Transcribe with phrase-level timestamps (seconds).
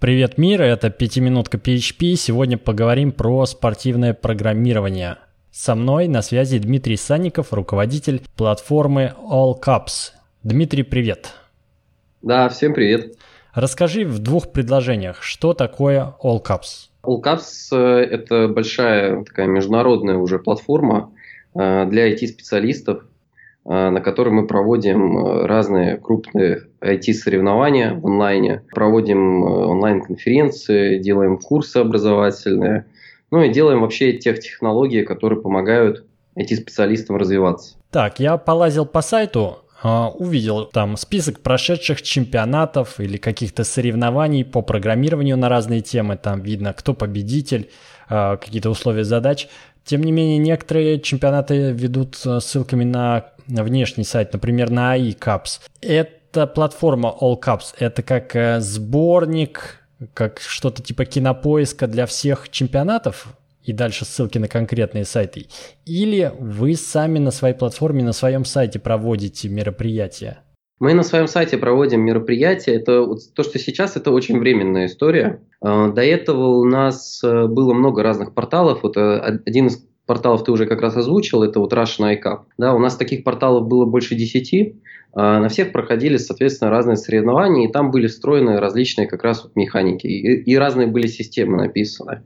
[0.00, 0.62] Привет, мир!
[0.62, 2.14] Это «Пятиминутка PHP».
[2.14, 5.16] Сегодня поговорим про спортивное программирование.
[5.50, 10.12] Со мной на связи Дмитрий Санников, руководитель платформы All Cups.
[10.44, 11.34] Дмитрий, привет!
[12.22, 13.16] Да, всем привет!
[13.52, 16.90] Расскажи в двух предложениях, что такое All Cups?
[17.02, 21.10] All Cups– это большая такая международная уже платформа
[21.56, 23.06] э, для IT-специалистов, э,
[23.68, 31.76] на которой мы проводим э, разные крупные IT-соревнования в онлайне, проводим э, онлайн-конференции, делаем курсы
[31.76, 32.86] образовательные,
[33.30, 37.76] ну и делаем вообще тех технологий, которые помогают IT-специалистам развиваться.
[37.90, 44.62] Так, я полазил по сайту, а, увидел там список прошедших чемпионатов или каких-то соревнований по
[44.62, 46.16] программированию на разные темы.
[46.16, 47.70] Там видно, кто победитель,
[48.08, 49.48] а, какие-то условия задач.
[49.84, 55.60] Тем не менее, некоторые чемпионаты ведут ссылками на внешний сайт, например, на AI Cups.
[55.80, 59.82] Это платформа All Cups, это как э, сборник,
[60.14, 63.28] как что-то типа кинопоиска для всех чемпионатов,
[63.68, 65.46] и дальше ссылки на конкретные сайты,
[65.84, 70.38] или вы сами на своей платформе, на своем сайте проводите мероприятия?
[70.80, 72.74] Мы на своем сайте проводим мероприятия.
[72.74, 75.42] Это то, что сейчас, это очень временная история.
[75.60, 78.84] Э, до этого у нас э, было много разных порталов.
[78.84, 82.40] Вот один из порталов ты уже как раз озвучил, это вот Russian iCup.
[82.56, 84.80] Да, у нас таких порталов было больше десяти.
[85.12, 89.56] А, на всех проходили, соответственно, разные соревнования, и там были встроены различные как раз вот
[89.56, 92.22] механики, и, и разные были системы написаны.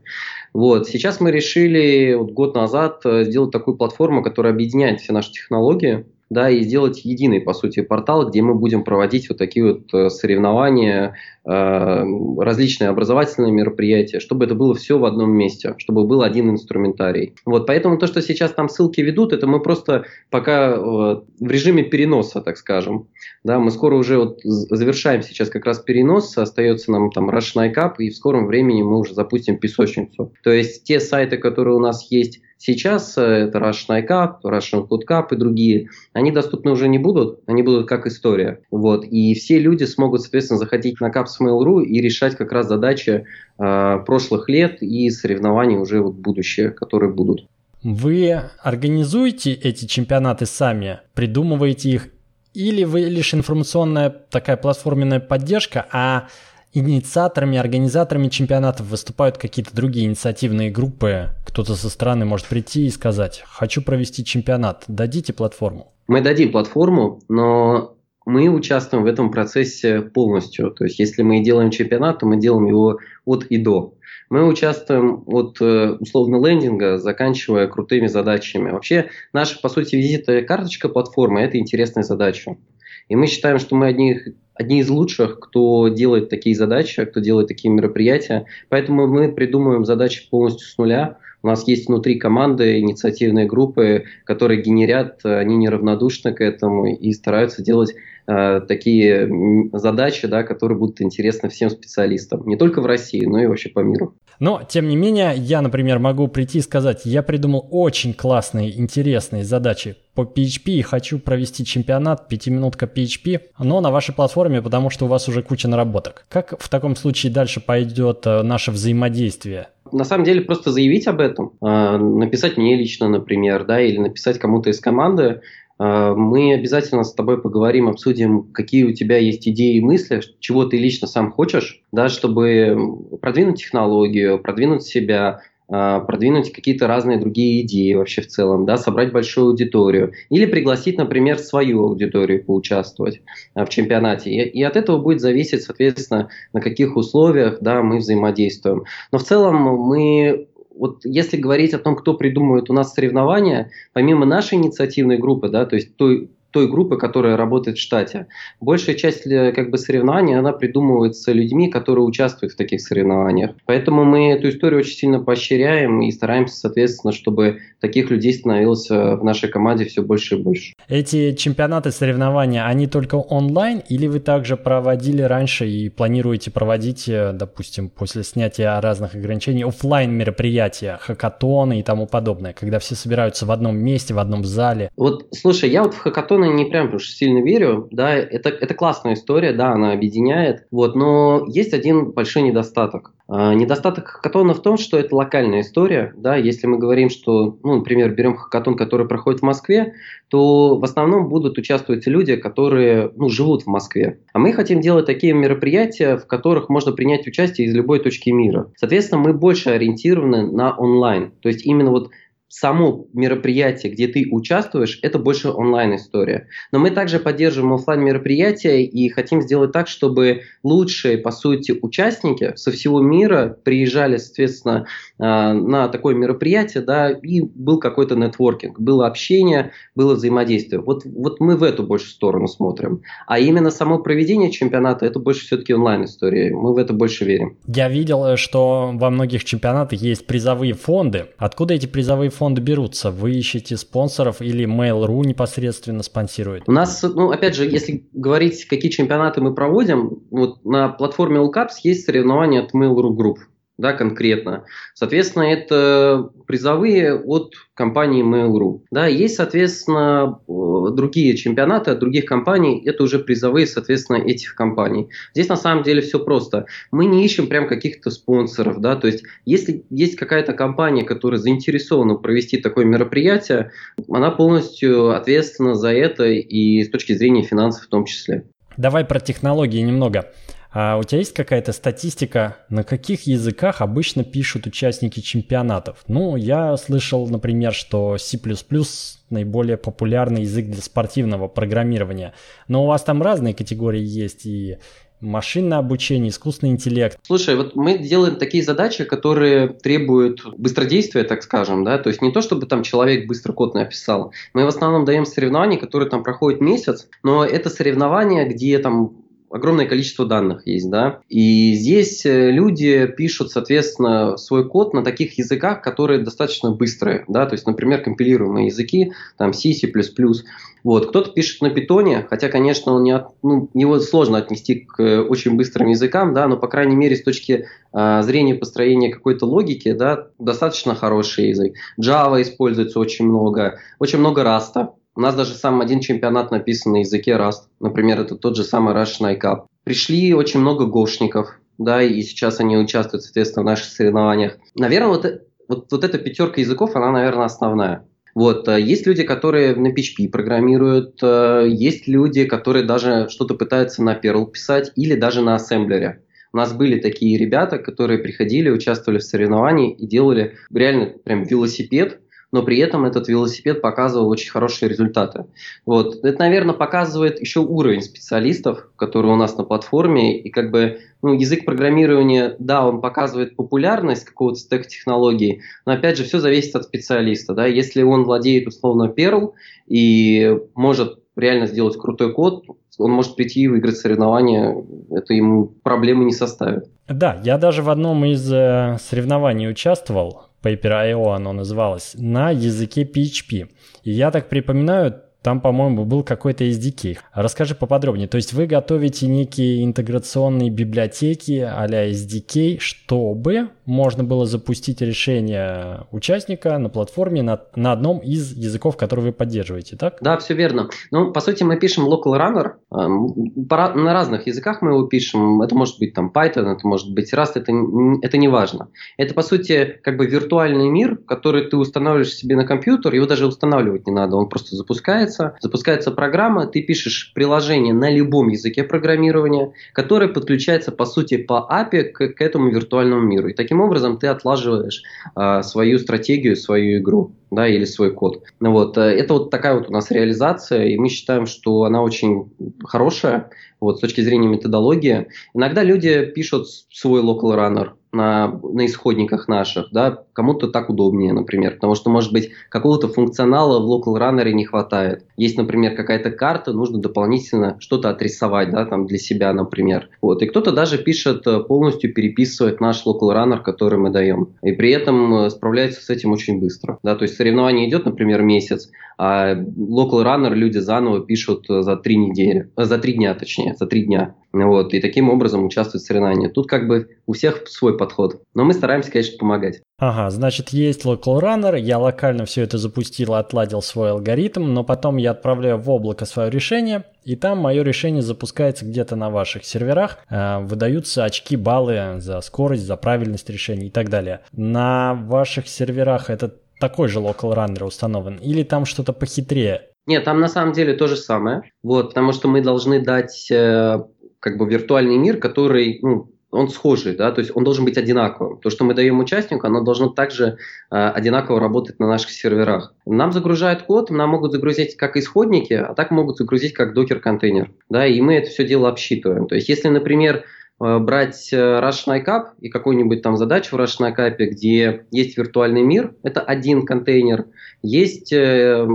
[0.53, 0.87] Вот.
[0.87, 6.05] Сейчас мы решили вот год назад э, сделать такую платформу, которая объединяет все наши технологии,
[6.33, 10.09] да, и сделать единый, по сути, портал, где мы будем проводить вот такие вот э,
[10.09, 12.03] соревнования, э,
[12.39, 17.35] различные образовательные мероприятия, чтобы это было все в одном месте, чтобы был один инструментарий.
[17.45, 21.83] Вот, поэтому то, что сейчас там ссылки ведут, это мы просто пока э, в режиме
[21.83, 23.07] переноса, так скажем.
[23.43, 27.95] Да, мы скоро уже вот завершаем сейчас как раз перенос, остается нам там Russian iCup,
[27.99, 30.33] и в скором времени мы уже запустим песочницу.
[30.43, 35.05] То есть те сайты, которые у нас есть Сейчас э, это Russian iCup, Russian Code
[35.05, 38.61] Cup и другие, они доступны уже не будут, они будут как история.
[38.71, 39.03] Вот.
[39.03, 43.25] И все люди смогут, соответственно, заходить на Cups Mail.ru и решать как раз задачи
[43.59, 47.45] э, прошлых лет и соревнований уже вот будущее, которые будут.
[47.83, 52.07] Вы организуете эти чемпионаты сами, придумываете их,
[52.53, 56.29] или вы лишь информационная такая платформенная поддержка, а
[56.73, 61.29] инициаторами, организаторами чемпионатов выступают какие-то другие инициативные группы.
[61.45, 65.93] Кто-то со стороны может прийти и сказать, хочу провести чемпионат, дадите платформу.
[66.07, 67.95] Мы дадим платформу, но
[68.25, 70.71] мы участвуем в этом процессе полностью.
[70.71, 73.95] То есть, если мы делаем чемпионат, то мы делаем его от и до.
[74.29, 78.71] Мы участвуем от э, условно лендинга, заканчивая крутыми задачами.
[78.71, 82.57] Вообще, наша, по сути, визитная карточка платформы– это интересная задача.
[83.13, 84.19] И мы считаем, что мы одни,
[84.55, 88.47] одни из лучших, кто делает такие задачи, кто делает такие мероприятия.
[88.69, 91.19] Поэтому мы придумываем задачи полностью с нуля.
[91.43, 97.61] У нас есть внутри команды инициативные группы, которые генерят, они неравнодушны к этому и стараются
[97.61, 97.93] делать
[98.25, 103.45] э, такие задачи, да, которые будут интересны всем специалистам, не только в России, но и
[103.45, 104.15] вообще по миру.
[104.39, 109.43] Но, тем не менее, я, например, могу прийти и сказать, я придумал очень классные, интересные
[109.43, 115.05] задачи по PHP и хочу провести чемпионат, пятиминутка PHP, но на вашей платформе, потому что
[115.05, 116.25] у вас уже куча наработок.
[116.29, 119.69] Как в таком случае дальше пойдет э, наше взаимодействие?
[119.91, 124.39] На самом деле просто заявить об этом, э, написать мне лично, например, да, или написать
[124.39, 125.41] кому-то из команды,
[125.79, 130.65] э, мы обязательно с тобой поговорим, обсудим, какие у тебя есть идеи и мысли, чего
[130.65, 132.77] ты лично сам хочешь, да, чтобы
[133.21, 135.41] продвинуть технологию, продвинуть себя,
[135.73, 141.39] продвинуть какие-то разные другие идеи вообще в целом, да, собрать большую аудиторию или пригласить, например,
[141.39, 143.21] свою аудиторию поучаствовать
[143.55, 144.29] а, в чемпионате.
[144.29, 148.83] И, и от этого будет зависеть, соответственно, на каких условиях, да, мы взаимодействуем.
[149.11, 154.25] Но в целом мы вот если говорить о том, кто придумывает у нас соревнования, помимо
[154.25, 158.27] нашей инициативной группы, да, то есть той той группы, которая работает в штате.
[158.61, 163.51] Большая часть э, как бы соревнований, она придумывается людьми, которые участвуют в таких соревнованиях.
[163.65, 169.15] Поэтому мы эту историю очень сильно поощряем и стараемся, соответственно, чтобы таких людей становилось э,
[169.15, 170.73] в нашей команде все больше и больше.
[170.87, 177.31] Эти чемпионаты, соревнования, они только онлайн или вы также проводили раньше и планируете проводить, э,
[177.33, 183.51] допустим, после снятия разных ограничений, офлайн мероприятия, хакатоны и тому подобное, когда все собираются в
[183.51, 184.91] одном месте, в одном зале?
[184.95, 187.87] Вот, слушай, я вот в хакатон стороны, не прям уж сильно верю.
[187.91, 190.65] Да, это, это классная история, да, она объединяет.
[190.71, 193.11] Вот, но есть один большой недостаток.
[193.27, 196.13] А, недостаток хакатона в том, что это локальная история.
[196.17, 199.93] Да, если мы говорим, что, ну, например, берем хакатон, который проходит в Москве,
[200.27, 204.19] то в основном будут участвовать люди, которые ну, живут в Москве.
[204.33, 208.71] А мы хотим делать такие мероприятия, в которых можно принять участие из любой точки мира.
[208.77, 211.31] Соответственно, мы больше ориентированы на онлайн.
[211.41, 212.09] То есть именно вот
[212.53, 216.47] само мероприятие, где ты участвуешь, это больше онлайн-история.
[216.71, 222.53] Но мы также поддерживаем офлайн мероприятия и хотим сделать так, чтобы лучшие, по сути, участники
[222.55, 224.85] со всего мира приезжали, соответственно,
[225.17, 230.79] а, на такое мероприятие, да, и был какой-то нетворкинг, было общение, было взаимодействие.
[230.79, 233.01] Вот, вот мы в эту больше сторону смотрим.
[233.25, 236.53] А именно само проведение чемпионата, это больше все-таки онлайн-история.
[236.53, 237.57] Мы в это больше верим.
[237.65, 241.25] Я видел, что во многих чемпионатах есть призовые фонды.
[241.39, 243.09] Откуда эти призовые фонды фонды берутся?
[243.09, 246.63] Вы ищете спонсоров или Mail.ru непосредственно спонсирует?
[246.67, 251.67] У нас, ну, опять же, если говорить, какие чемпионаты мы проводим, вот на платформе All
[251.83, 253.37] есть соревнования от Mail.ru Group
[253.77, 254.65] да, конкретно.
[254.93, 258.81] Соответственно, это призовые от компании Mail.ru.
[258.91, 265.09] Да, есть, соответственно, другие чемпионаты от других компаний, это уже призовые, соответственно, этих компаний.
[265.33, 266.67] Здесь на самом деле все просто.
[266.91, 272.15] Мы не ищем прям каких-то спонсоров, да, то есть если есть какая-то компания, которая заинтересована
[272.15, 273.71] провести такое мероприятие,
[274.09, 278.45] она полностью ответственна за это и с точки зрения финансов в том числе.
[278.77, 280.31] Давай про технологии немного.
[280.73, 286.03] А у тебя есть какая-то статистика, на каких языках обычно пишут участники чемпионатов?
[286.07, 288.39] Ну, я слышал, например, что C++
[289.29, 292.33] наиболее популярный язык для спортивного программирования.
[292.67, 294.77] Но у вас там разные категории есть и
[295.23, 297.17] машинное обучение, искусственный интеллект.
[297.23, 302.31] Слушай, вот мы делаем такие задачи, которые требуют быстродействия, так скажем, да, то есть не
[302.31, 304.33] то, чтобы там человек быстро код написал.
[304.53, 309.22] Мы в основном даем соревнования, которые там проходят месяц, но это соревнования, где там
[309.53, 315.37] огромное количество данных есть, да, и здесь э, люди пишут, соответственно, свой код на таких
[315.37, 319.91] языках, которые достаточно быстрые, да, то есть, например, компилируемые языки, там C, C++,
[320.83, 324.99] вот, кто-то пишет на питоне, хотя, конечно, он не от, ну, его сложно отнести к
[324.99, 329.45] э, очень быстрым языкам, да, но, по крайней мере, с точки э, зрения построения какой-то
[329.45, 331.75] логики, да, достаточно хороший язык.
[332.01, 336.97] Java используется очень много, очень много Rust, у нас даже сам один чемпионат написан на
[336.97, 337.67] языке Rust.
[337.79, 339.65] Например, это тот же самый Russian iCup.
[339.83, 344.57] Пришли очень много гошников, да, и сейчас они участвуют, соответственно, в наших соревнованиях.
[344.75, 345.25] Наверное, вот,
[345.67, 348.05] вот, вот эта пятерка языков, она, наверное, основная.
[348.35, 354.01] Вот, э, есть люди, которые на PHP программируют, э, есть люди, которые даже что-то пытаются
[354.03, 356.23] на Perl писать или даже на ассемблере.
[356.51, 362.19] У нас были такие ребята, которые приходили, участвовали в соревновании и делали реально прям велосипед,
[362.53, 365.45] но при этом этот велосипед показывал очень хорошие результаты.
[365.87, 366.23] Вот.
[366.23, 371.33] Это, наверное, показывает еще уровень специалистов, которые у нас на платформе, и как бы ну,
[371.33, 376.83] язык программирования, да, он показывает популярность какого-то стек технологии, но опять же все зависит от
[376.83, 379.53] специалиста, да, если он владеет условно Perl
[379.87, 382.65] и может реально сделать крутой код,
[382.99, 384.75] он может прийти и выиграть соревнования,
[385.09, 386.87] это ему проблемы не составит.
[387.07, 393.69] Да, я даже в одном из э, соревнований участвовал, Paper.io оно называлось, на языке PHP.
[394.03, 397.17] И я так припоминаю, там, по-моему, был какой-то SDK.
[397.33, 398.27] Расскажи поподробнее.
[398.29, 406.77] То есть вы готовите некие интеграционные библиотеки а-ля SDK, чтобы можно было запустить решение участника
[406.77, 410.17] на платформе на, на одном из языков, которые вы поддерживаете, так?
[410.21, 410.89] Да, все верно.
[411.11, 412.73] Ну, по сути, мы пишем local runner.
[412.91, 415.61] Э, на разных языках мы его пишем.
[415.61, 417.73] Это может быть там Python, это может быть Rust, это,
[418.21, 418.87] это не важно.
[419.17, 423.45] Это, по сути, как бы виртуальный мир, который ты устанавливаешь себе на компьютер, его даже
[423.45, 428.83] устанавливать не надо, он просто запускается запускается, запускается программа, ты пишешь приложение на любом языке
[428.83, 433.49] программирования, которое подключается по сути по API к, к этому виртуальному миру.
[433.49, 435.03] И таким образом ты отлаживаешь
[435.35, 438.43] э, свою стратегию, свою игру да, или свой код.
[438.59, 442.01] Ну вот, э, это вот такая вот у нас реализация, и мы считаем, что она
[442.01, 442.51] очень
[442.83, 445.27] хорошая вот, с точки зрения методологии.
[445.53, 451.73] Иногда люди пишут свой local runner, на, на исходниках наших, да, кому-то так удобнее, например,
[451.73, 455.25] потому что, может быть, какого-то функционала в local runner не хватает.
[455.37, 460.09] Есть, например, какая-то карта, нужно дополнительно что-то отрисовать, да, там для себя, например.
[460.21, 464.71] Вот, и кто-то даже пишет, э, полностью переписывает наш local runner, который мы даем, и
[464.71, 468.89] при этом э, справляется с этим очень быстро, да, то есть соревнование идет, например, месяц,
[469.17, 473.85] а local runner люди заново пишут э, за три недели, за три дня, точнее, за
[473.85, 474.35] три дня.
[474.51, 476.53] Вот, и таким образом участвуют в соревнованиях.
[476.53, 478.43] Тут как бы у всех свой подход.
[478.53, 479.81] Но мы стараемся, конечно, помогать.
[479.97, 485.17] Ага, значит, есть local runner, я локально все это запустил, отладил свой алгоритм, но потом
[485.23, 490.19] я отправляю в облако свое решение, и там мое решение запускается где-то на ваших серверах,
[490.29, 494.41] э, выдаются очки, баллы за скорость, за правильность решений и так далее.
[494.51, 499.89] На ваших серверах это такой же local runner установлен, или там что-то похитрее?
[500.05, 504.03] Нет, там на самом деле то же самое, вот, потому что мы должны дать э,
[504.39, 508.59] как бы виртуальный мир, который ну, он схожий, да, то есть он должен быть одинаковым.
[508.59, 510.57] То, что мы даем участнику, оно должно также
[510.91, 512.93] э, одинаково работать на наших серверах.
[513.05, 518.05] Нам загружают код, нам могут загрузить как исходники, а так могут загрузить как докер-контейнер, да,
[518.05, 519.47] и мы это все дело обсчитываем.
[519.47, 520.43] То есть если, например,
[520.79, 526.15] брать э, Russian iCap и какую-нибудь там задачу в Russian iCap, где есть виртуальный мир,
[526.23, 527.45] это один контейнер,
[527.81, 528.85] есть э,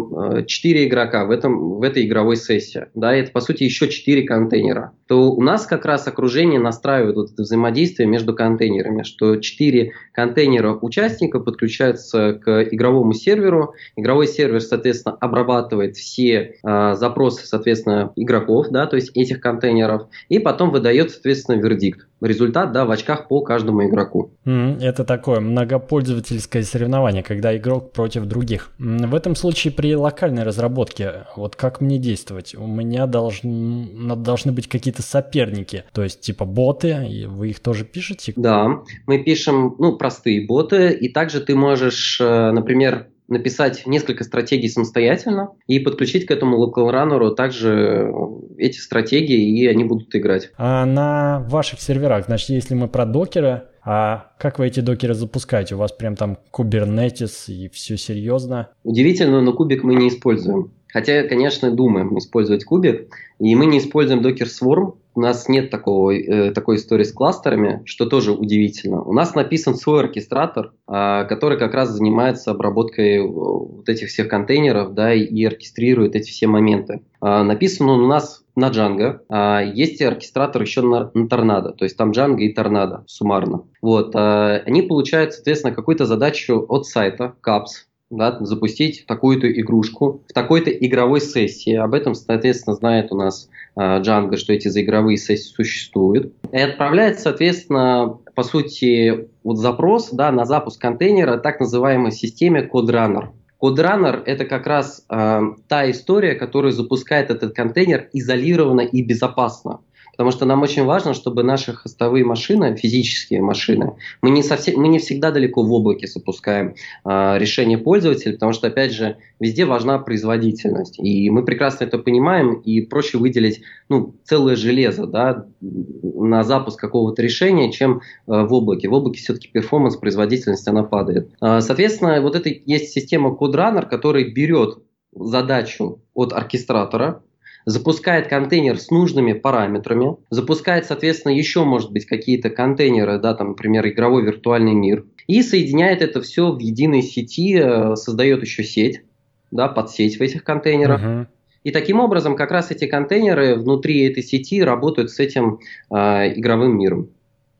[0.46, 4.92] четыре игрока в, этом, в этой игровой сессии, да, это по сути еще четыре контейнера,
[5.06, 10.74] то у нас как раз окружение настраивает вот это взаимодействие между контейнерами, что четыре контейнера
[10.74, 18.86] участника подключаются к игровому серверу, игровой сервер, соответственно, обрабатывает все э, запросы, соответственно, игроков, да,
[18.86, 21.77] то есть этих контейнеров, и потом выдает, соответственно, вердикт
[22.20, 24.32] результат да, в очках по каждому игроку.
[24.44, 28.72] Это такое многопользовательское соревнование, когда игрок против других.
[28.78, 32.54] В этом случае при локальной разработке, вот как мне действовать?
[32.54, 37.84] У меня должны, должны быть какие-то соперники, то есть типа боты, и вы их тоже
[37.84, 38.32] пишете?
[38.36, 44.68] Да, мы пишем ну, простые боты, и также ты можешь, э, например, написать несколько стратегий
[44.68, 48.10] самостоятельно и подключить к этому local runner также
[48.56, 50.50] эти стратегии, и они будут играть.
[50.56, 55.74] А на ваших серверах, значит, если мы про докеры, а как вы эти докеры запускаете?
[55.74, 58.68] У вас прям там Kubernetes и все серьезно?
[58.84, 60.72] Удивительно, но кубик мы не используем.
[60.88, 63.08] Хотя, конечно, думаем использовать кубик,
[63.38, 67.82] и мы не используем Docker Swarm, у нас нет такого, э, такой истории с кластерами,
[67.84, 69.02] что тоже удивительно.
[69.02, 74.28] У нас написан свой оркестратор, э, который как раз занимается обработкой э, вот этих всех
[74.28, 77.02] контейнеров да, и оркестрирует эти все моменты.
[77.20, 79.20] Э, написан он у нас на Django.
[79.28, 83.64] А есть оркестратор еще на, на Торнадо, то есть там Django и Торнадо суммарно.
[83.80, 90.32] Вот, а, они получают, соответственно, какую-то задачу от сайта, CAPS, да, запустить такую-то игрушку в
[90.32, 91.74] такой-то игровой сессии.
[91.74, 96.32] Об этом, соответственно, знает у нас э, Django, что эти заигровые сессии существуют.
[96.50, 103.28] И отправляет, соответственно, по сути, вот запрос да, на запуск контейнера так называемой системе CodeRunner.
[103.60, 109.80] CodeRunner– это как раз э, та история, которая запускает этот контейнер изолированно и безопасно.
[110.18, 114.88] Потому что нам очень важно, чтобы наши хостовые машины, физические машины, мы не, совсем, мы
[114.88, 119.96] не всегда далеко в облаке запускаем э, решение пользователя, потому что, опять же, везде важна
[120.00, 120.98] производительность.
[120.98, 127.22] И мы прекрасно это понимаем, и проще выделить ну, целое железо да, на запуск какого-то
[127.22, 128.88] решения, чем э, в облаке.
[128.88, 131.30] В облаке все-таки перформанс, производительность, она падает.
[131.40, 134.78] Э, соответственно, вот это есть система CodeRunner, которая берет
[135.14, 137.22] задачу от оркестратора,
[137.68, 143.86] запускает контейнер с нужными параметрами, запускает, соответственно, еще, может быть, какие-то контейнеры, да, там, например,
[143.86, 149.02] игровой виртуальный мир, и соединяет это все в единой сети, э, создает еще сеть,
[149.50, 151.02] да, подсеть в этих контейнерах.
[151.02, 151.26] Uh-huh.
[151.62, 155.58] И таким образом как раз эти контейнеры внутри этой сети работают с этим
[155.90, 155.94] э,
[156.38, 157.10] игровым миром.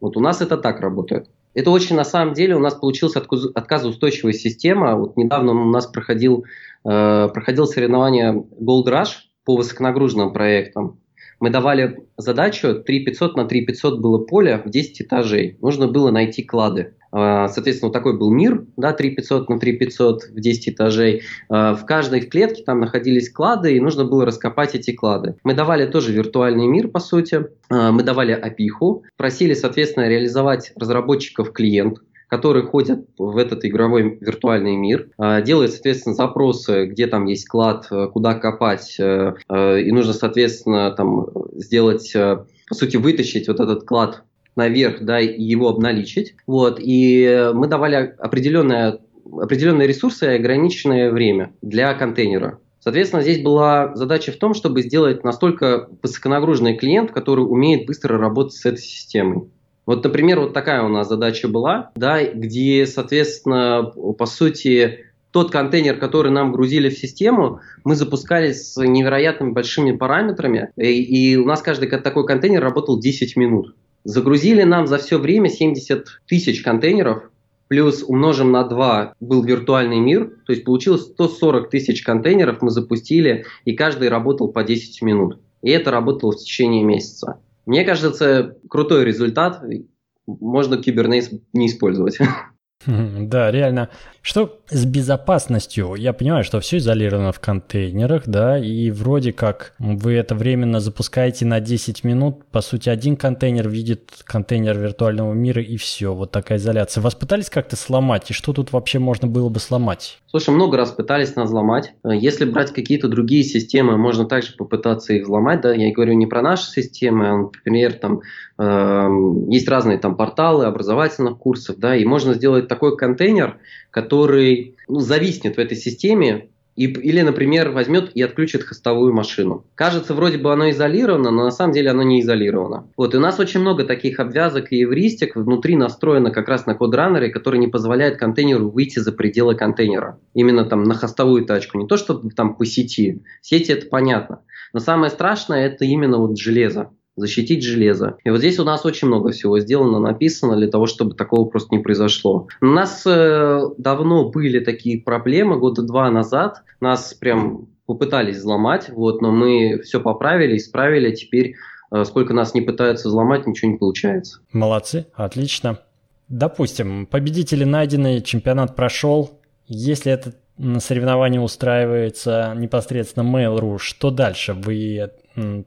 [0.00, 1.28] Вот у нас это так работает.
[1.52, 4.96] Это очень, на самом деле, у нас получилась отказоустойчивая система.
[4.96, 6.46] Вот недавно у нас проходил,
[6.86, 11.00] э, проходил соревнование Gold Rush, по высоконагруженным проектам.
[11.40, 15.56] Мы давали задачу 3500 на 3500 было поле в 10 этажей.
[15.62, 16.92] Нужно было найти клады.
[17.10, 21.22] А, соответственно, вот такой был мир, да, 3500 на 3500 в 10 этажей.
[21.48, 25.36] А, в каждой клетке там находились клады, и нужно было раскопать эти клады.
[25.44, 27.46] Мы давали тоже виртуальный мир, по сути.
[27.70, 34.76] А, мы давали опиху, просили, соответственно, реализовать разработчиков клиент, которые ходят в этот игровой виртуальный
[34.76, 39.90] мир, а, делают, соответственно, запросы, где там есть клад, э, куда копать, э, э, и
[39.90, 44.22] нужно, соответственно, там сделать, по сути, вытащить вот этот клад
[44.56, 46.34] наверх, да, и его обналичить.
[46.46, 48.98] Вот, и мы давали определенное,
[49.32, 52.58] определенные ресурсы и ограниченное время для контейнера.
[52.80, 58.54] Соответственно, здесь была задача в том, чтобы сделать настолько высоконагруженный клиент, который умеет быстро работать
[58.54, 59.48] с этой системой.
[59.88, 63.84] Вот, например, вот такая у нас задача была, да, где, соответственно,
[64.18, 70.72] по сути, тот контейнер, который нам грузили в систему, мы запускали с невероятными большими параметрами,
[70.76, 73.76] и, и у нас каждый такой контейнер работал 10 минут.
[74.04, 77.22] Загрузили нам за все время 70 тысяч контейнеров,
[77.68, 83.46] плюс умножим на 2 был виртуальный мир, то есть получилось 140 тысяч контейнеров мы запустили,
[83.64, 85.38] и каждый работал по 10 минут.
[85.62, 87.40] И это работало в течение месяца.
[87.68, 89.62] Мне кажется, крутой результат.
[90.26, 92.16] Можно Kubernetes не использовать.
[92.86, 93.90] Да, реально.
[94.22, 95.94] Что с безопасностью?
[95.94, 101.46] Я понимаю, что все изолировано в контейнерах, да, и вроде как вы это временно запускаете
[101.46, 102.44] на 10 минут.
[102.50, 107.00] По сути, один контейнер видит контейнер виртуального мира, и все, вот такая изоляция.
[107.00, 110.18] Вас пытались как-то сломать, и что тут вообще можно было бы сломать?
[110.26, 111.94] Слушай, много раз пытались нас взломать.
[112.04, 116.42] Если брать какие-то другие системы, можно также попытаться их взломать, да, я говорю не про
[116.42, 118.20] наши системы, а, например, там
[118.58, 119.08] э,
[119.48, 123.58] есть разные там порталы образовательных курсов, да, и можно сделать такой контейнер,
[123.90, 126.48] который ну, зависнет в этой системе,
[126.78, 129.66] и, или, например, возьмет и отключит хостовую машину.
[129.74, 132.88] Кажется, вроде бы оно изолировано, но на самом деле оно не изолировано.
[132.96, 136.76] Вот, и у нас очень много таких обвязок и эвристик внутри настроено как раз на
[136.76, 140.20] кодраннере, который не позволяет контейнеру выйти за пределы контейнера.
[140.34, 141.78] Именно там на хостовую тачку.
[141.78, 143.24] Не то, что там по сети.
[143.40, 144.42] Сети это понятно.
[144.72, 148.16] Но самое страшное это именно вот железо защитить железо.
[148.24, 151.74] И вот здесь у нас очень много всего сделано, написано для того, чтобы такого просто
[151.74, 152.48] не произошло.
[152.60, 156.62] У нас э, давно были такие проблемы, года два назад.
[156.80, 161.14] Нас прям попытались взломать, вот, но мы все поправили, исправили.
[161.14, 161.54] Теперь
[161.90, 164.40] э, сколько нас не пытаются взломать, ничего не получается.
[164.52, 165.78] Молодцы, отлично.
[166.28, 169.30] Допустим, победители найдены, чемпионат прошел.
[169.66, 174.52] Если это на соревнование устраивается непосредственно Mail.ru, что дальше?
[174.52, 175.10] Вы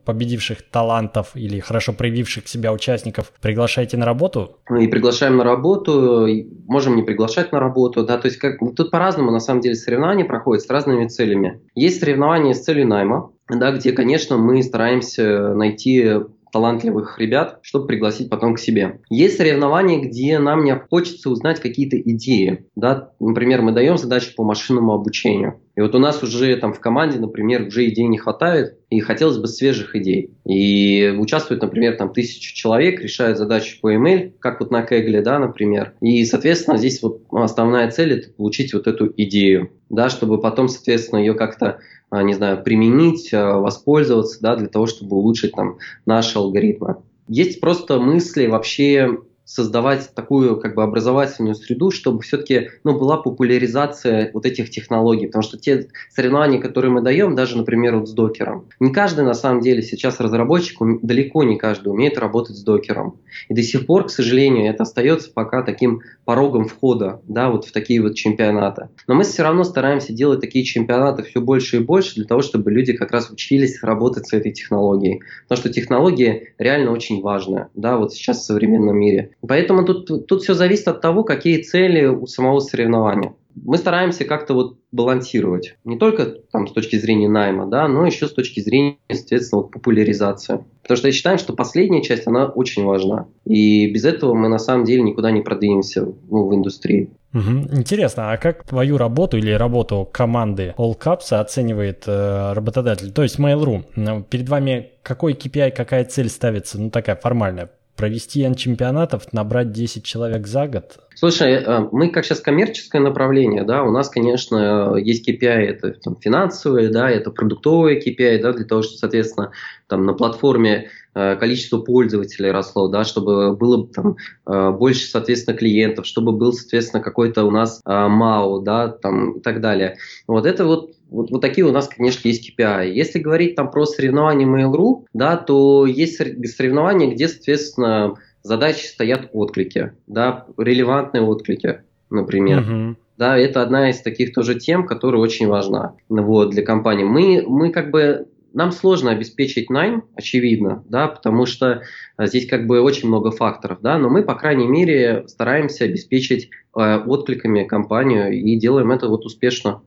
[0.04, 4.58] победивших талантов или хорошо проявивших себя участников приглашаете на работу?
[4.80, 6.28] И приглашаем на работу,
[6.68, 10.26] можем не приглашать на работу, да, то есть как, тут по-разному на самом деле соревнования
[10.26, 11.62] проходят с разными целями.
[11.76, 18.30] Есть соревнования с целью найма, да, где, конечно, мы стараемся найти талантливых ребят, чтобы пригласить
[18.30, 19.00] потом к себе.
[19.10, 22.66] Есть соревнования, где нам не хочется узнать какие-то идеи.
[22.76, 23.12] Да?
[23.20, 25.60] Например, мы даем задачу по машинному обучению.
[25.82, 29.40] И вот у нас уже там в команде, например, уже идей не хватает, и хотелось
[29.40, 30.30] бы свежих идей.
[30.46, 35.40] И участвует, например, там тысячу человек, решают задачи по email, как вот на Кегле, да,
[35.40, 35.94] например.
[36.00, 41.18] И, соответственно, здесь вот основная цель– это получить вот эту идею, да, чтобы потом, соответственно,
[41.18, 41.80] ее как-то
[42.12, 46.98] а, не знаю, применить, а, воспользоваться, да, для того, чтобы улучшить там наши алгоритмы.
[47.28, 49.18] Есть просто мысли вообще
[49.54, 55.44] создавать такую как бы образовательную среду, чтобы все-таки ну, была популяризация вот этих технологий, потому
[55.44, 59.62] что те соревнования, которые мы даем, даже, например, вот с докером, не каждый на самом
[59.62, 63.20] деле сейчас разработчик, далеко не каждый умеет работать с докером.
[63.50, 67.72] И до сих пор, к сожалению, это остается пока таким порогом входа да, вот в
[67.72, 68.90] такие вот чемпионаты.
[69.08, 72.72] Но мы все равно стараемся делать такие чемпионаты все больше и больше для того, чтобы
[72.72, 75.22] люди как раз учились работать с этой технологией.
[75.44, 79.32] Потому что технология реально очень важная да, вот сейчас в современном мире.
[79.48, 83.34] Поэтому тут, тут все зависит от того, какие цели у самого соревнования.
[83.56, 85.76] Мы стараемся как-то вот балансировать.
[85.84, 89.72] Не только там, с точки зрения найма, да, но еще с точки зрения, соответственно, вот,
[89.72, 90.64] популяризации.
[90.82, 93.28] Потому что я считаю, что последняя часть, она очень важна.
[93.46, 97.10] И без этого мы на самом деле никуда не продвинемся ну, в индустрии.
[97.34, 97.78] Угу.
[97.78, 103.12] Интересно, а как твою работу или работу команды All Caps оценивает э, работодатель?
[103.12, 107.70] То есть Mail.ru, перед вами какой KPI, какая цель ставится, ну такая формальная,
[108.02, 110.98] провести N-чемпионатов, набрать 10 человек за год?
[111.14, 116.18] Слушай, э, мы как сейчас коммерческое направление, да, у нас, конечно, есть KPI, это там,
[116.20, 119.52] финансовые, да, это продуктовые KPI, да, для того, чтобы, соответственно,
[119.86, 124.16] там на платформе э, количество пользователей росло, да, чтобы было там
[124.48, 129.62] э, больше, соответственно, клиентов, чтобы был, соответственно, какой-то у нас MAU, да, там и так
[129.62, 129.98] далее.
[130.28, 132.92] Вот это вот вот, вот такие у нас, конечно, есть KPI.
[132.92, 139.92] Если говорить там про соревнования Mail.ru, да, то есть соревнования, где, соответственно, задачи стоят отклики,
[140.08, 142.60] да, релевантные отклики, например.
[142.60, 142.96] Uh-huh.
[143.18, 147.04] Да, это одна из таких тоже тем, которая очень важна вот, для компании.
[147.04, 151.84] Мы, мы как бы нам сложно обеспечить найм, очевидно, да, потому что
[152.20, 156.98] здесь как бы очень много факторов, да, но мы, по крайней мере, стараемся обеспечить э,
[156.98, 159.82] откликами компанию и делаем это вот успешно.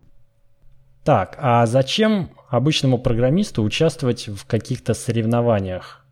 [1.04, 6.04] Так, а зачем обычному программисту участвовать в каких-то соревнованиях?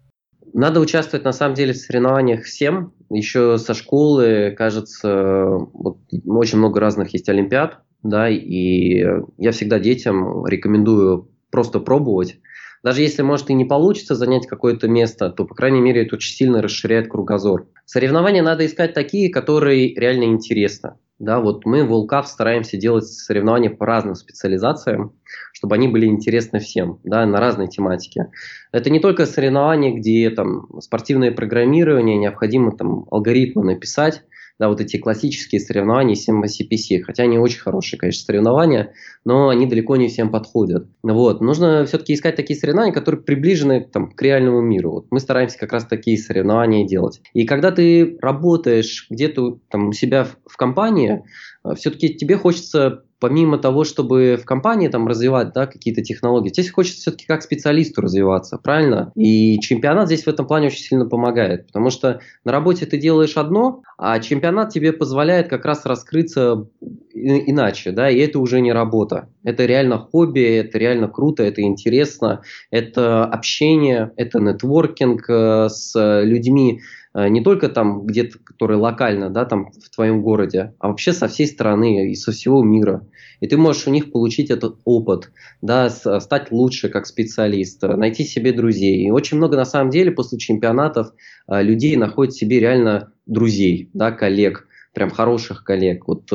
[0.52, 2.92] Надо участвовать на самом деле в соревнованиях всем.
[3.08, 9.02] Еще со школы, кажется, вот, очень много разных есть олимпиад, да, и
[9.38, 12.38] я всегда детям рекомендую просто пробовать.
[12.82, 16.34] Даже если, может, и не получится занять какое-то место, то, по крайней мере, это очень
[16.34, 17.68] сильно расширяет кругозор.
[17.84, 20.94] Соревнования надо искать такие, которые реально интересны.
[21.20, 25.12] Да, вот мы в Волкав стараемся делать соревнования по разным специализациям,
[25.52, 28.32] чтобы они были интересны всем, да, на разной тематике.
[28.72, 34.24] Это не только соревнования, где там спортивное программирование, необходимо там алгоритмы написать,
[34.58, 38.92] да, вот эти классические соревнования CPC, хотя они очень хорошие, конечно, соревнования,
[39.24, 40.86] но они далеко не всем подходят.
[41.02, 41.40] Вот.
[41.40, 44.92] Нужно все-таки искать такие соревнования, которые приближены там, к реальному миру.
[44.92, 47.20] Вот мы стараемся как раз такие соревнования делать.
[47.32, 51.24] И когда ты работаешь где-то там у себя в, компании,
[51.64, 56.72] э, все-таки тебе хочется помимо того, чтобы в компании там развивать да, какие-то технологии, здесь
[56.72, 59.12] хочется все-таки как специалисту развиваться, правильно?
[59.14, 63.36] И чемпионат здесь в этом плане очень сильно помогает, потому что на работе ты делаешь
[63.36, 66.66] одно, а чемпионат тебе позволяет как раз раскрыться
[67.14, 69.28] иначе, да, и это уже не работа.
[69.44, 76.80] Это реально хобби, это реально круто, это интересно, это общение, это нетворкинг э, с людьми,
[77.14, 81.46] не только там где-то, которые локально, да, там в твоем городе, а вообще со всей
[81.46, 83.06] страны и со всего мира.
[83.40, 88.24] И ты можешь у них получить этот опыт, да, стать лучше как специалист, э, найти
[88.24, 89.04] себе друзей.
[89.06, 91.12] И очень много на самом деле после чемпионатов
[91.48, 96.06] э, людей находят себе реально друзей, да, коллег, прям хороших коллег.
[96.06, 96.32] Вот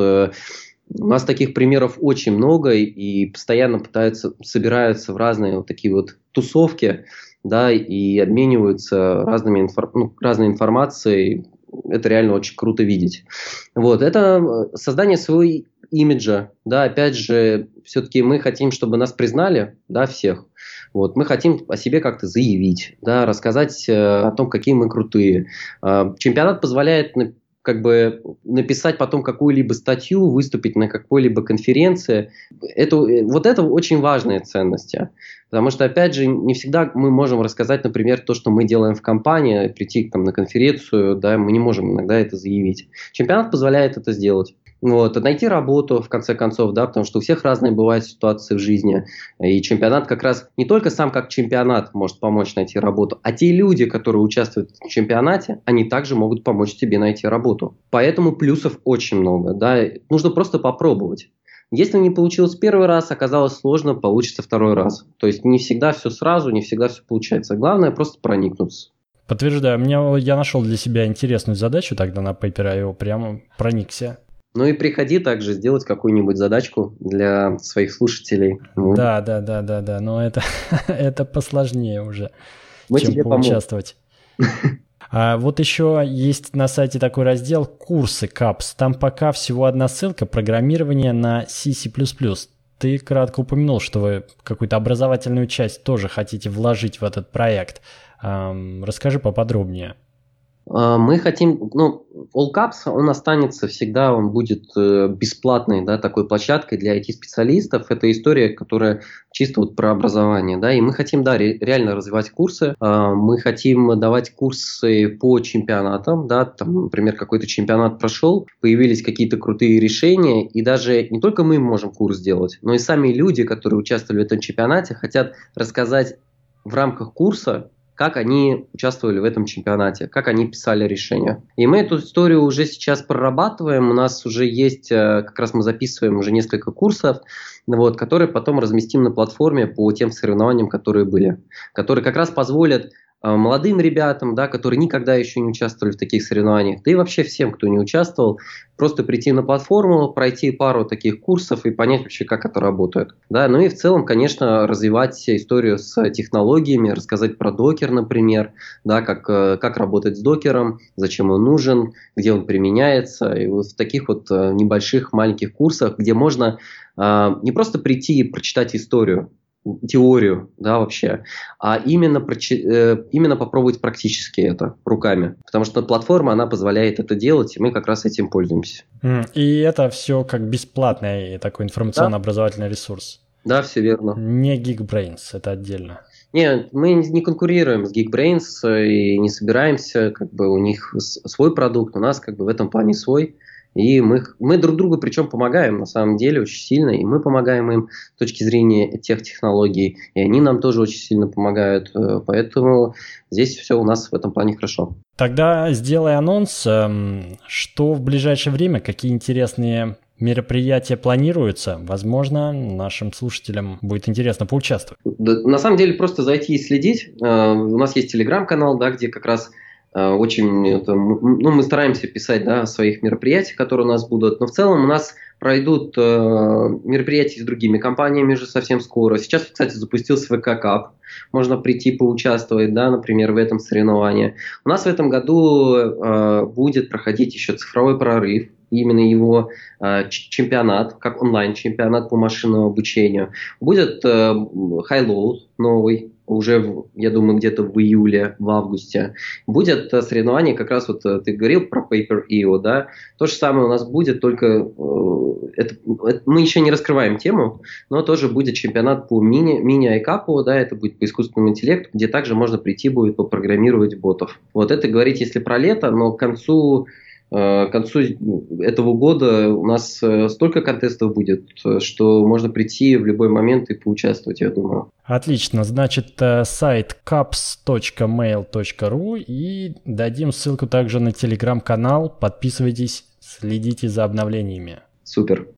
[0.90, 6.16] у нас таких примеров очень много и постоянно пытаются, собираются в разные вот такие вот
[6.32, 7.04] тусовки,
[7.48, 9.90] да, и обмениваются разными инфор...
[9.94, 11.46] ну, разной информацией.
[11.88, 13.24] Это реально очень круто видеть.
[13.74, 20.06] Вот, это создание своего имиджа, да, опять же, все-таки мы хотим, чтобы нас признали, да,
[20.06, 20.46] всех.
[20.92, 25.48] Вот, мы хотим о себе как-то заявить, да, рассказать э, о том, какие мы крутые.
[25.82, 27.14] Э, чемпионат позволяет
[27.62, 32.30] как бы написать потом какую-либо статью, выступить на какой-либо конференции.
[32.62, 35.10] Это, вот это очень важные ценности.
[35.50, 39.02] Потому что, опять же, не всегда мы можем рассказать, например, то, что мы делаем в
[39.02, 42.88] компании, прийти там, на конференцию, да, мы не можем иногда это заявить.
[43.12, 44.54] Чемпионат позволяет это сделать.
[44.80, 48.58] Вот, найти работу, в конце концов, да, потому что у всех разные бывают ситуации в
[48.58, 49.04] жизни.
[49.40, 53.52] И чемпионат как раз не только сам как чемпионат может помочь найти работу, а те
[53.52, 57.76] люди, которые участвуют в чемпионате, они также могут помочь тебе найти работу.
[57.90, 61.28] Поэтому плюсов очень много, да, нужно просто попробовать.
[61.70, 65.04] Если не получилось первый раз, оказалось сложно, получится второй раз.
[65.18, 67.56] То есть не всегда все сразу, не всегда все получается.
[67.56, 68.90] Главное просто проникнуться.
[69.26, 74.18] Подтверждаю, мне, я нашел для себя интересную задачу тогда на Paper.io, прямо проникся.
[74.58, 78.58] Ну и приходи также сделать какую-нибудь задачку для своих слушателей.
[78.74, 80.42] Да, да, да, да, да, но это,
[80.88, 82.32] это посложнее уже,
[82.88, 83.96] Мы чем тебе поучаствовать.
[85.10, 88.74] А вот еще есть на сайте такой раздел «Курсы КАПС».
[88.74, 91.72] Там пока всего одна ссылка «Программирование на C++».
[92.76, 97.80] Ты кратко упомянул, что вы какую-то образовательную часть тоже хотите вложить в этот проект.
[98.20, 99.94] Расскажи поподробнее.
[100.70, 106.28] А, мы хотим, ну, All Caps, он останется всегда, он будет э, бесплатной, да, такой
[106.28, 107.86] площадкой для IT-специалистов.
[107.90, 109.02] Это история, которая
[109.32, 112.74] чисто вот про образование, да, и мы хотим, да, реально развивать курсы.
[112.80, 119.36] А, мы хотим давать курсы по чемпионатам, да, там, например, какой-то чемпионат прошел, появились какие-то
[119.36, 123.78] крутые решения, и даже не только мы можем курс сделать, но и сами люди, которые
[123.78, 126.16] участвовали в этом чемпионате, хотят рассказать
[126.64, 131.42] в рамках курса как они участвовали в этом чемпионате, как они писали решения.
[131.56, 133.90] И мы эту историю уже сейчас прорабатываем.
[133.90, 137.18] У нас уже есть, э, как раз мы записываем уже несколько курсов,
[137.66, 142.92] вот, которые потом разместим на платформе по тем соревнованиям, которые были, которые как раз позволят
[143.22, 147.52] молодым ребятам, да, которые никогда еще не участвовали в таких соревнованиях, да и вообще всем,
[147.52, 148.38] кто не участвовал,
[148.76, 153.10] просто прийти на платформу, пройти пару таких курсов и понять вообще, как это работает.
[153.28, 158.52] Да, ну и в целом, конечно, развивать историю с технологиями, рассказать про докер, например,
[158.84, 163.32] да, как, э, как работать с докером, зачем он нужен, где он применяется.
[163.32, 166.58] И вот в таких вот э, небольших маленьких курсах, где можно
[166.96, 169.30] не просто прийти и прочитать историю,
[169.86, 171.24] теорию, да, вообще,
[171.58, 175.36] а именно, э, именно попробовать практически это руками.
[175.46, 178.84] Потому что платформа, она позволяет это делать, и мы как раз этим пользуемся.
[179.34, 183.20] И это все как бесплатный такой информационно-образовательный ресурс.
[183.44, 184.14] Да, все верно.
[184.16, 186.00] Не Geekbrains, это отдельно.
[186.32, 191.54] Нет, мы не конкурируем с Geekbrains э, и не собираемся, как бы у них свой
[191.54, 193.36] продукт, у нас как бы в этом плане свой.
[193.78, 197.70] И мы, мы друг другу причем помогаем на самом деле очень сильно, и мы помогаем
[197.70, 201.92] им с точки зрения тех технологий, и они нам тоже очень сильно помогают.
[201.94, 202.96] Э, поэтому
[203.30, 204.96] здесь все у нас в этом плане хорошо.
[205.16, 211.78] Тогда сделай анонс, эм, что в ближайшее время, какие интересные мероприятия планируются.
[211.80, 214.98] Возможно, нашим слушателям будет интересно поучаствовать.
[215.04, 217.12] Да, на самом деле просто зайти и следить.
[217.22, 219.52] Э, у нас есть телеграм-канал, да, где как раз
[219.94, 224.46] Очень, это, ну, мы стараемся писать да, о своих мероприятиях, которые у нас будут, но
[224.46, 226.00] в целом у нас пройдут э,
[226.84, 229.18] мероприятия с другими компаниями уже совсем скоро.
[229.18, 230.94] Сейчас, кстати, запустился ВК Кап.
[231.32, 234.34] Можно прийти поучаствовать, да, например, в этом соревновании.
[234.64, 240.94] У нас в этом году э, будет проходить еще цифровой прорыв именно его э, чемпионат,
[240.94, 243.32] как онлайн-чемпионат по машинному обучению.
[243.60, 249.14] Будет э, High-Load новый, уже, я думаю, где-то в июле, в августе.
[249.46, 252.88] Будет э, соревнование, как раз вот э, ты говорил про Paper.io, да,
[253.18, 257.62] то же самое у нас будет, только э, это, это, мы еще не раскрываем тему,
[257.90, 262.34] но тоже будет чемпионат по мини, мини-айкапу, да, это будет по искусственному интеллекту, где также
[262.34, 264.38] можно прийти будет попрограммировать ботов.
[264.54, 266.86] Вот это говорить, если про лето, но к концу
[267.30, 268.00] к концу
[268.60, 273.74] этого года у нас э, столько контестов будет, что можно прийти в любой момент и
[273.74, 274.90] поучаствовать, я думаю.
[275.04, 282.08] Отлично, значит, э, сайт caps.mail.ru и дадим ссылку также на телеграм-канал.
[282.08, 284.78] Подписывайтесь, следите за обновлениями.
[285.04, 285.48] Супер.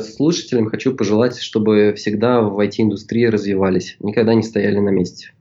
[0.00, 5.34] Слушателям хочу пожелать, чтобы всегда в IT-индустрии развивались, никогда не стояли на месте.